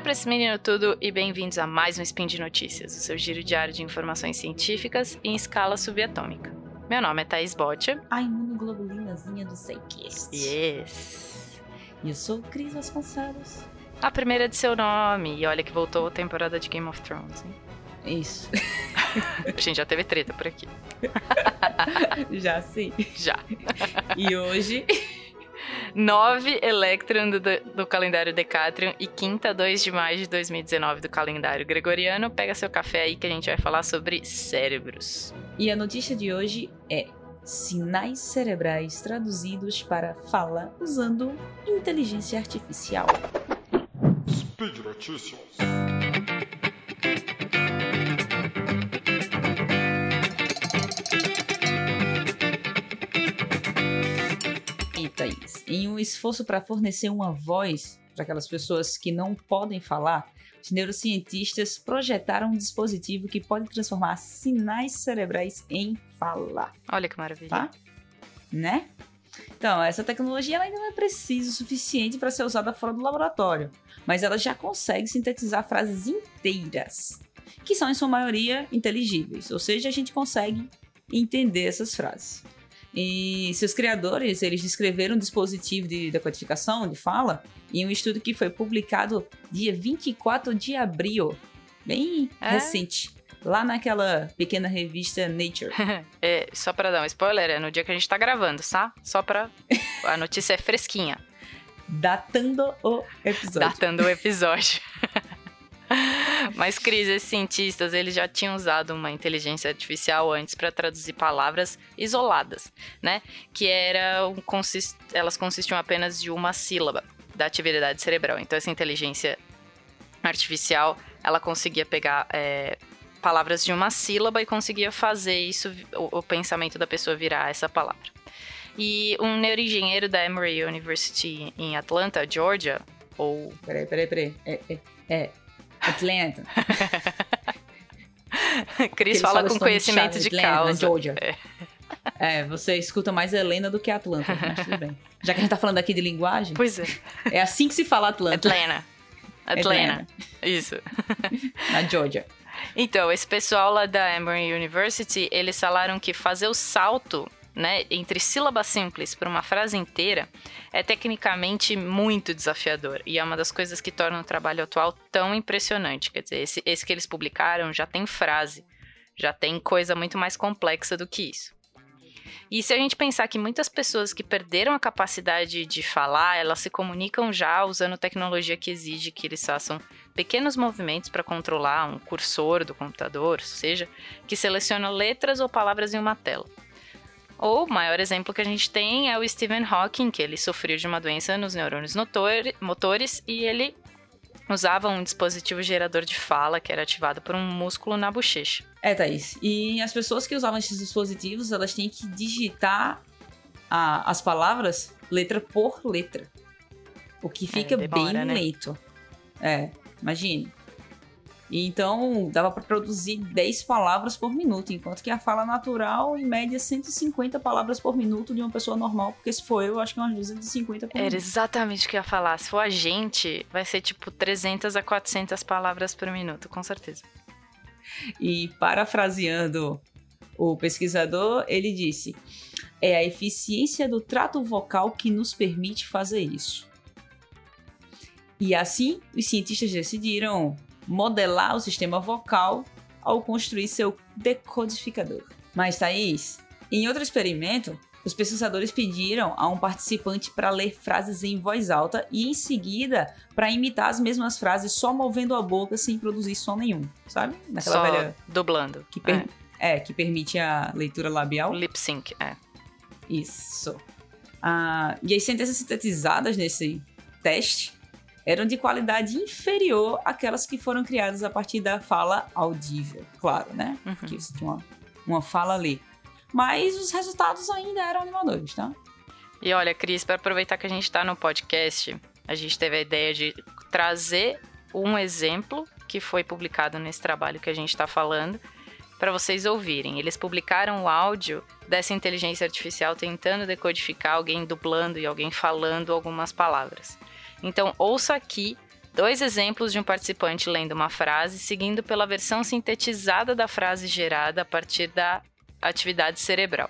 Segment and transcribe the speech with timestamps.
[0.00, 3.18] dia pra esse menino tudo e bem-vindos a mais um Spin de Notícias, o seu
[3.18, 6.50] giro diário de informações científicas em escala subatômica.
[6.88, 8.00] Meu nome é Thaís Botia.
[8.10, 10.34] A imunoglobulinazinha do Seikist.
[10.34, 11.60] Yes!
[12.02, 13.62] E eu sou Cris Vasconcelos.
[14.00, 17.44] A primeira de seu nome, e olha que voltou a temporada de Game of Thrones,
[17.44, 18.20] hein?
[18.20, 18.50] Isso.
[19.58, 20.66] Gente, já teve treta por aqui.
[22.40, 22.90] Já sim.
[23.16, 23.38] Já.
[24.16, 24.86] E hoje
[25.94, 27.40] 9 Electron do,
[27.74, 32.30] do calendário Decatrium e quinta, 2 de maio de 2019 do calendário Gregoriano.
[32.30, 35.34] Pega seu café aí que a gente vai falar sobre cérebros.
[35.58, 37.06] E a notícia de hoje é
[37.44, 41.32] sinais cerebrais traduzidos para fala usando
[41.66, 43.06] inteligência artificial.
[44.28, 45.40] Speed Notícias.
[55.70, 60.30] Em um esforço para fornecer uma voz para aquelas pessoas que não podem falar,
[60.62, 66.72] os neurocientistas projetaram um dispositivo que pode transformar sinais cerebrais em fala.
[66.92, 67.48] Olha que maravilha.
[67.48, 67.70] Tá?
[68.52, 68.88] Né?
[69.56, 73.70] Então, essa tecnologia ainda não é precisa o suficiente para ser usada fora do laboratório,
[74.06, 77.20] mas ela já consegue sintetizar frases inteiras,
[77.64, 80.68] que são em sua maioria inteligíveis, ou seja, a gente consegue
[81.12, 82.42] entender essas frases.
[82.94, 88.34] E seus criadores, eles descreveram um dispositivo de decodificação de fala em um estudo que
[88.34, 91.36] foi publicado dia 24 de abril,
[91.86, 92.50] bem É?
[92.50, 93.10] recente,
[93.44, 95.72] lá naquela pequena revista Nature.
[96.20, 98.92] É, só pra dar um spoiler, é no dia que a gente tá gravando, tá?
[99.04, 99.48] Só pra.
[100.04, 101.16] A notícia é fresquinha,
[101.88, 103.60] datando o episódio.
[103.60, 104.80] datando o episódio.
[106.54, 111.78] Mas, Cris, esses cientistas eles já tinham usado uma inteligência artificial antes para traduzir palavras
[111.96, 113.22] isoladas, né?
[113.52, 114.96] Que era um consist...
[115.12, 117.04] elas consistiam apenas de uma sílaba
[117.34, 118.38] da atividade cerebral.
[118.38, 119.38] Então, essa inteligência
[120.22, 122.76] artificial ela conseguia pegar é,
[123.20, 127.68] palavras de uma sílaba e conseguia fazer isso, o, o pensamento da pessoa virar essa
[127.68, 128.10] palavra.
[128.78, 132.80] E um neuroengenheiro da Emory University em Atlanta, Georgia,
[133.18, 134.34] ou Peraí, peraí, peraí.
[134.46, 135.30] É, é, é.
[135.80, 136.42] Atlanta.
[138.94, 140.80] Cris fala com conhecimento chato, de Atlanta, causa.
[140.80, 141.14] Georgia.
[141.20, 141.34] É.
[142.18, 144.96] É, você escuta mais Helena do que Atlanta, mas tudo bem.
[145.22, 146.84] Já que a gente tá falando aqui de linguagem, Pois é.
[147.30, 148.84] é assim que se fala Atlanta, Atlanta.
[149.46, 150.06] Atlanta.
[150.42, 150.76] Isso.
[151.72, 152.24] na Georgia.
[152.76, 157.28] Então, esse pessoal lá da Emory University, eles falaram que fazer o salto,
[157.60, 160.26] né, entre sílabas simples para uma frase inteira
[160.72, 165.34] é tecnicamente muito desafiador e é uma das coisas que torna o trabalho atual tão
[165.34, 166.10] impressionante.
[166.10, 168.64] Quer dizer, esse, esse que eles publicaram já tem frase,
[169.14, 171.54] já tem coisa muito mais complexa do que isso.
[172.50, 176.58] E se a gente pensar que muitas pessoas que perderam a capacidade de falar, elas
[176.60, 179.80] se comunicam já usando tecnologia que exige que eles façam
[180.14, 183.88] pequenos movimentos para controlar um cursor do computador, ou seja,
[184.26, 186.46] que seleciona letras ou palavras em uma tela.
[187.42, 190.76] Ou o maior exemplo que a gente tem é o Stephen Hawking, que ele sofreu
[190.76, 191.94] de uma doença nos neurônios
[192.60, 193.74] motores e ele
[194.46, 198.62] usava um dispositivo gerador de fala que era ativado por um músculo na bochecha.
[198.82, 199.38] É, Thaís.
[199.40, 203.00] E as pessoas que usavam esses dispositivos, elas têm que digitar
[203.70, 206.26] a- as palavras letra por letra.
[207.22, 208.34] O que fica demora, bem né?
[208.34, 208.76] lento.
[209.40, 209.70] É,
[210.02, 210.52] imagine.
[211.50, 216.24] E então, dava para produzir 10 palavras por minuto, enquanto que a fala natural, em
[216.24, 220.00] média, 150 palavras por minuto de uma pessoa normal, porque se for eu, acho que
[220.00, 221.20] é umas 250 por Era minuto.
[221.20, 222.38] exatamente o que eu ia falar.
[222.38, 227.02] Se for a gente, vai ser tipo 300 a 400 palavras por minuto, com certeza.
[228.20, 229.80] E parafraseando
[230.38, 232.14] o pesquisador, ele disse:
[232.80, 236.68] é a eficiência do trato vocal que nos permite fazer isso.
[238.38, 240.56] E assim, os cientistas decidiram
[240.90, 242.64] modelar o sistema vocal
[243.00, 245.22] ao construir seu decodificador.
[245.54, 251.38] Mas, Thaís, em outro experimento, os pesquisadores pediram a um participante para ler frases em
[251.38, 253.06] voz alta e, em seguida,
[253.36, 257.36] para imitar as mesmas frases só movendo a boca sem produzir som nenhum, sabe?
[257.48, 258.84] Naquela Só velha dublando.
[258.90, 259.26] que, per-
[259.58, 261.54] é, que permite a leitura labial.
[261.54, 262.34] Lip sync, é.
[263.08, 263.76] Isso.
[264.42, 266.82] Ah, e as sentenças sintetizadas nesse
[267.22, 267.78] teste
[268.24, 273.04] eram de qualidade inferior àquelas que foram criadas a partir da fala audível.
[273.18, 273.78] Claro, né?
[273.84, 273.94] Uhum.
[273.94, 274.64] Que você tinha uma,
[275.06, 275.80] uma fala ali.
[276.32, 278.70] Mas os resultados ainda eram animadores, tá?
[279.42, 281.96] E olha, Cris, para aproveitar que a gente está no podcast,
[282.28, 283.34] a gente teve a ideia de
[283.70, 284.40] trazer
[284.74, 288.38] um exemplo que foi publicado nesse trabalho que a gente está falando
[288.98, 289.98] para vocês ouvirem.
[289.98, 296.30] Eles publicaram o áudio dessa inteligência artificial tentando decodificar alguém dublando e alguém falando algumas
[296.30, 296.98] palavras.
[297.42, 298.56] Então, ouça aqui
[298.92, 304.42] Dois exemplos de um participante lendo uma frase, seguindo pela versão sintetizada da frase gerada
[304.42, 305.22] a partir da
[305.62, 306.68] atividade cerebral.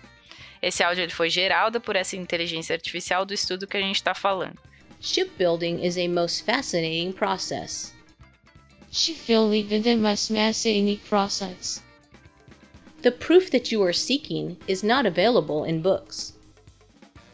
[0.60, 4.14] Esse áudio ele foi gerado por essa inteligência artificial do estudo que a gente está
[4.14, 4.58] falando.
[5.00, 7.94] Shipbuilding is a most fascinating process.
[8.92, 11.82] Shipbuilding is a most fascinating process.
[13.00, 16.38] The proof that you are seeking is not available in books.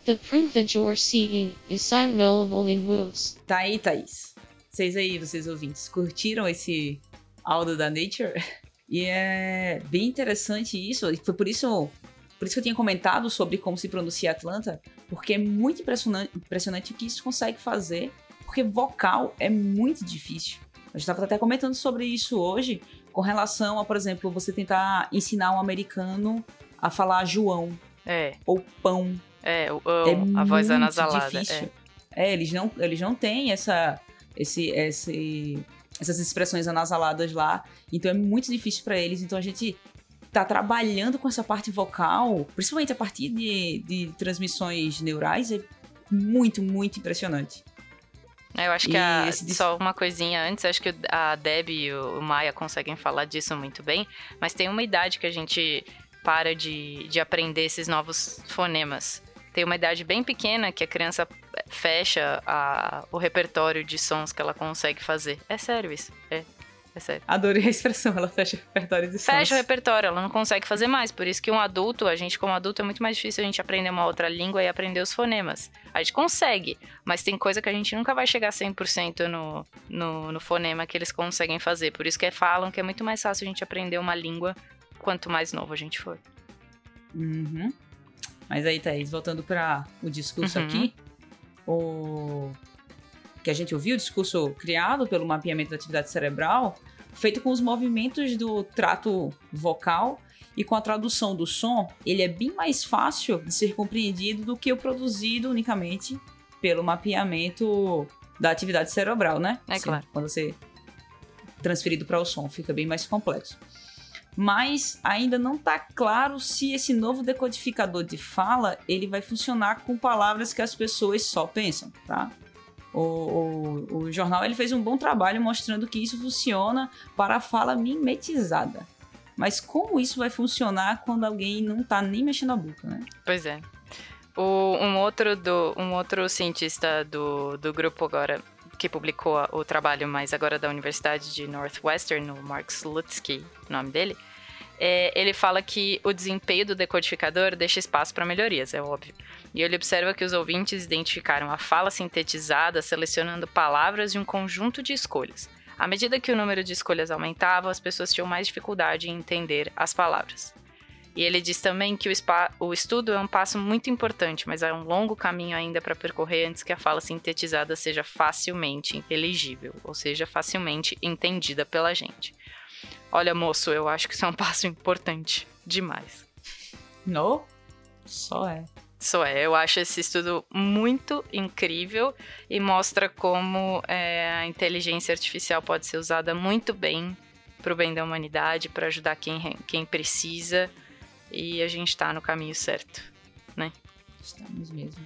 [0.06, 3.36] The proof that you are seeking is available in books.
[3.44, 4.36] Tá aí, Thaís.
[4.70, 7.00] Vocês aí, vocês ouvintes, curtiram esse
[7.42, 8.32] áudio da Nature?
[8.88, 11.10] E é bem interessante isso.
[11.10, 11.90] E foi por isso,
[12.38, 16.30] por isso que eu tinha comentado sobre como se pronuncia Atlanta, porque é muito impressionante,
[16.36, 18.12] impressionante o que isso consegue fazer,
[18.44, 20.60] porque vocal é muito difícil.
[20.94, 22.80] A gente estava até comentando sobre isso hoje,
[23.12, 26.44] com relação a, por exemplo, você tentar ensinar um americano
[26.78, 27.76] a falar João
[28.06, 29.20] É, ou pão.
[29.46, 31.30] É, o, É a voz anasalada.
[31.30, 31.70] difícil.
[32.12, 32.28] É.
[32.28, 34.00] É, eles não, eles não têm essa,
[34.36, 35.58] esse, esse,
[36.00, 37.62] essas expressões anasaladas lá,
[37.92, 39.20] então é muito difícil para eles.
[39.22, 39.76] Então a gente
[40.32, 45.60] tá trabalhando com essa parte vocal, principalmente a partir de, de transmissões neurais, é
[46.10, 47.62] muito, muito impressionante.
[48.56, 51.92] É, Eu acho que a- esse só uma coisinha antes, acho que a Deb e
[51.92, 54.06] o Maia conseguem falar disso muito bem,
[54.40, 55.84] mas tem uma idade que a gente
[56.24, 59.22] para de, de aprender esses novos fonemas.
[59.56, 61.26] Tem uma idade bem pequena que a criança
[61.66, 65.38] fecha a- o repertório de sons que ela consegue fazer.
[65.48, 66.44] É sério isso, é,
[66.94, 67.22] é sério.
[67.26, 69.56] Adorei a expressão, ela fecha o repertório de Fecha o sons.
[69.56, 71.10] repertório, ela não consegue fazer mais.
[71.10, 73.58] Por isso que um adulto, a gente como adulto, é muito mais difícil a gente
[73.58, 75.70] aprender uma outra língua e aprender os fonemas.
[75.94, 80.32] A gente consegue, mas tem coisa que a gente nunca vai chegar 100% no, no,
[80.32, 81.92] no fonema que eles conseguem fazer.
[81.92, 84.54] Por isso que falam que é muito mais fácil a gente aprender uma língua
[84.98, 86.18] quanto mais novo a gente for.
[87.14, 87.72] Uhum.
[88.48, 90.64] Mas aí, Thaís, voltando para o discurso Uhum.
[90.64, 90.94] aqui,
[91.66, 92.50] o
[93.42, 96.76] que a gente ouviu, o discurso criado pelo mapeamento da atividade cerebral,
[97.12, 100.20] feito com os movimentos do trato vocal
[100.56, 104.56] e com a tradução do som, ele é bem mais fácil de ser compreendido do
[104.56, 106.18] que o produzido unicamente
[106.60, 108.06] pelo mapeamento
[108.40, 109.60] da atividade cerebral, né?
[109.68, 110.06] É claro.
[110.12, 110.54] Quando você
[111.62, 113.58] transferido para o som, fica bem mais complexo
[114.36, 119.96] mas ainda não está claro se esse novo decodificador de fala ele vai funcionar com
[119.96, 122.30] palavras que as pessoas só pensam, tá?
[122.92, 127.40] O, o, o jornal ele fez um bom trabalho mostrando que isso funciona para a
[127.40, 128.86] fala mimetizada.
[129.36, 133.04] Mas como isso vai funcionar quando alguém não tá nem mexendo a boca, né?
[133.24, 133.60] Pois é.
[134.34, 138.42] O, um, outro do, um outro cientista do, do grupo agora,
[138.76, 143.90] que publicou o trabalho mais agora da Universidade de Northwestern, o Mark Slutsky, o nome
[143.90, 144.16] dele,
[144.78, 149.14] é, ele fala que o desempenho do decodificador deixa espaço para melhorias, é óbvio.
[149.54, 154.82] E ele observa que os ouvintes identificaram a fala sintetizada selecionando palavras de um conjunto
[154.82, 155.48] de escolhas.
[155.78, 159.72] À medida que o número de escolhas aumentava, as pessoas tinham mais dificuldade em entender
[159.74, 160.54] as palavras.
[161.16, 164.62] E ele diz também que o, spa- o estudo é um passo muito importante, mas
[164.62, 169.74] há um longo caminho ainda para percorrer antes que a fala sintetizada seja facilmente inteligível,
[169.82, 172.34] ou seja, facilmente entendida pela gente.
[173.10, 176.26] Olha, moço, eu acho que isso é um passo importante demais.
[177.06, 177.42] No?
[178.04, 178.64] Só é.
[178.98, 182.14] Só é, eu acho esse estudo muito incrível
[182.48, 187.16] e mostra como é, a inteligência artificial pode ser usada muito bem
[187.62, 190.70] para o bem da humanidade, para ajudar quem, quem precisa
[191.36, 193.02] e a gente está no caminho certo.
[194.22, 195.04] Estamos mesmo.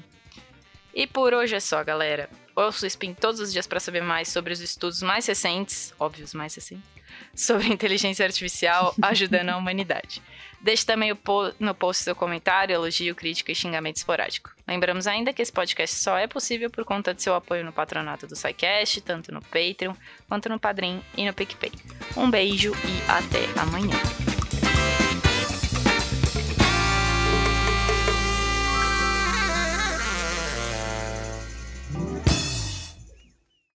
[0.94, 2.28] E por hoje é só, galera.
[2.56, 6.32] Ouça o Spin todos os dias para saber mais sobre os estudos mais recentes, óbvios
[6.34, 6.84] mais recentes,
[7.34, 10.22] sobre inteligência artificial ajudando a humanidade.
[10.60, 14.50] Deixe também po- no post seu comentário, elogio, crítica e xingamento esporádico.
[14.66, 18.26] Lembramos ainda que esse podcast só é possível por conta de seu apoio no patronato
[18.26, 19.94] do SciCast, tanto no Patreon
[20.28, 21.72] quanto no Padrim e no PicPay.
[22.16, 23.96] Um beijo e até amanhã.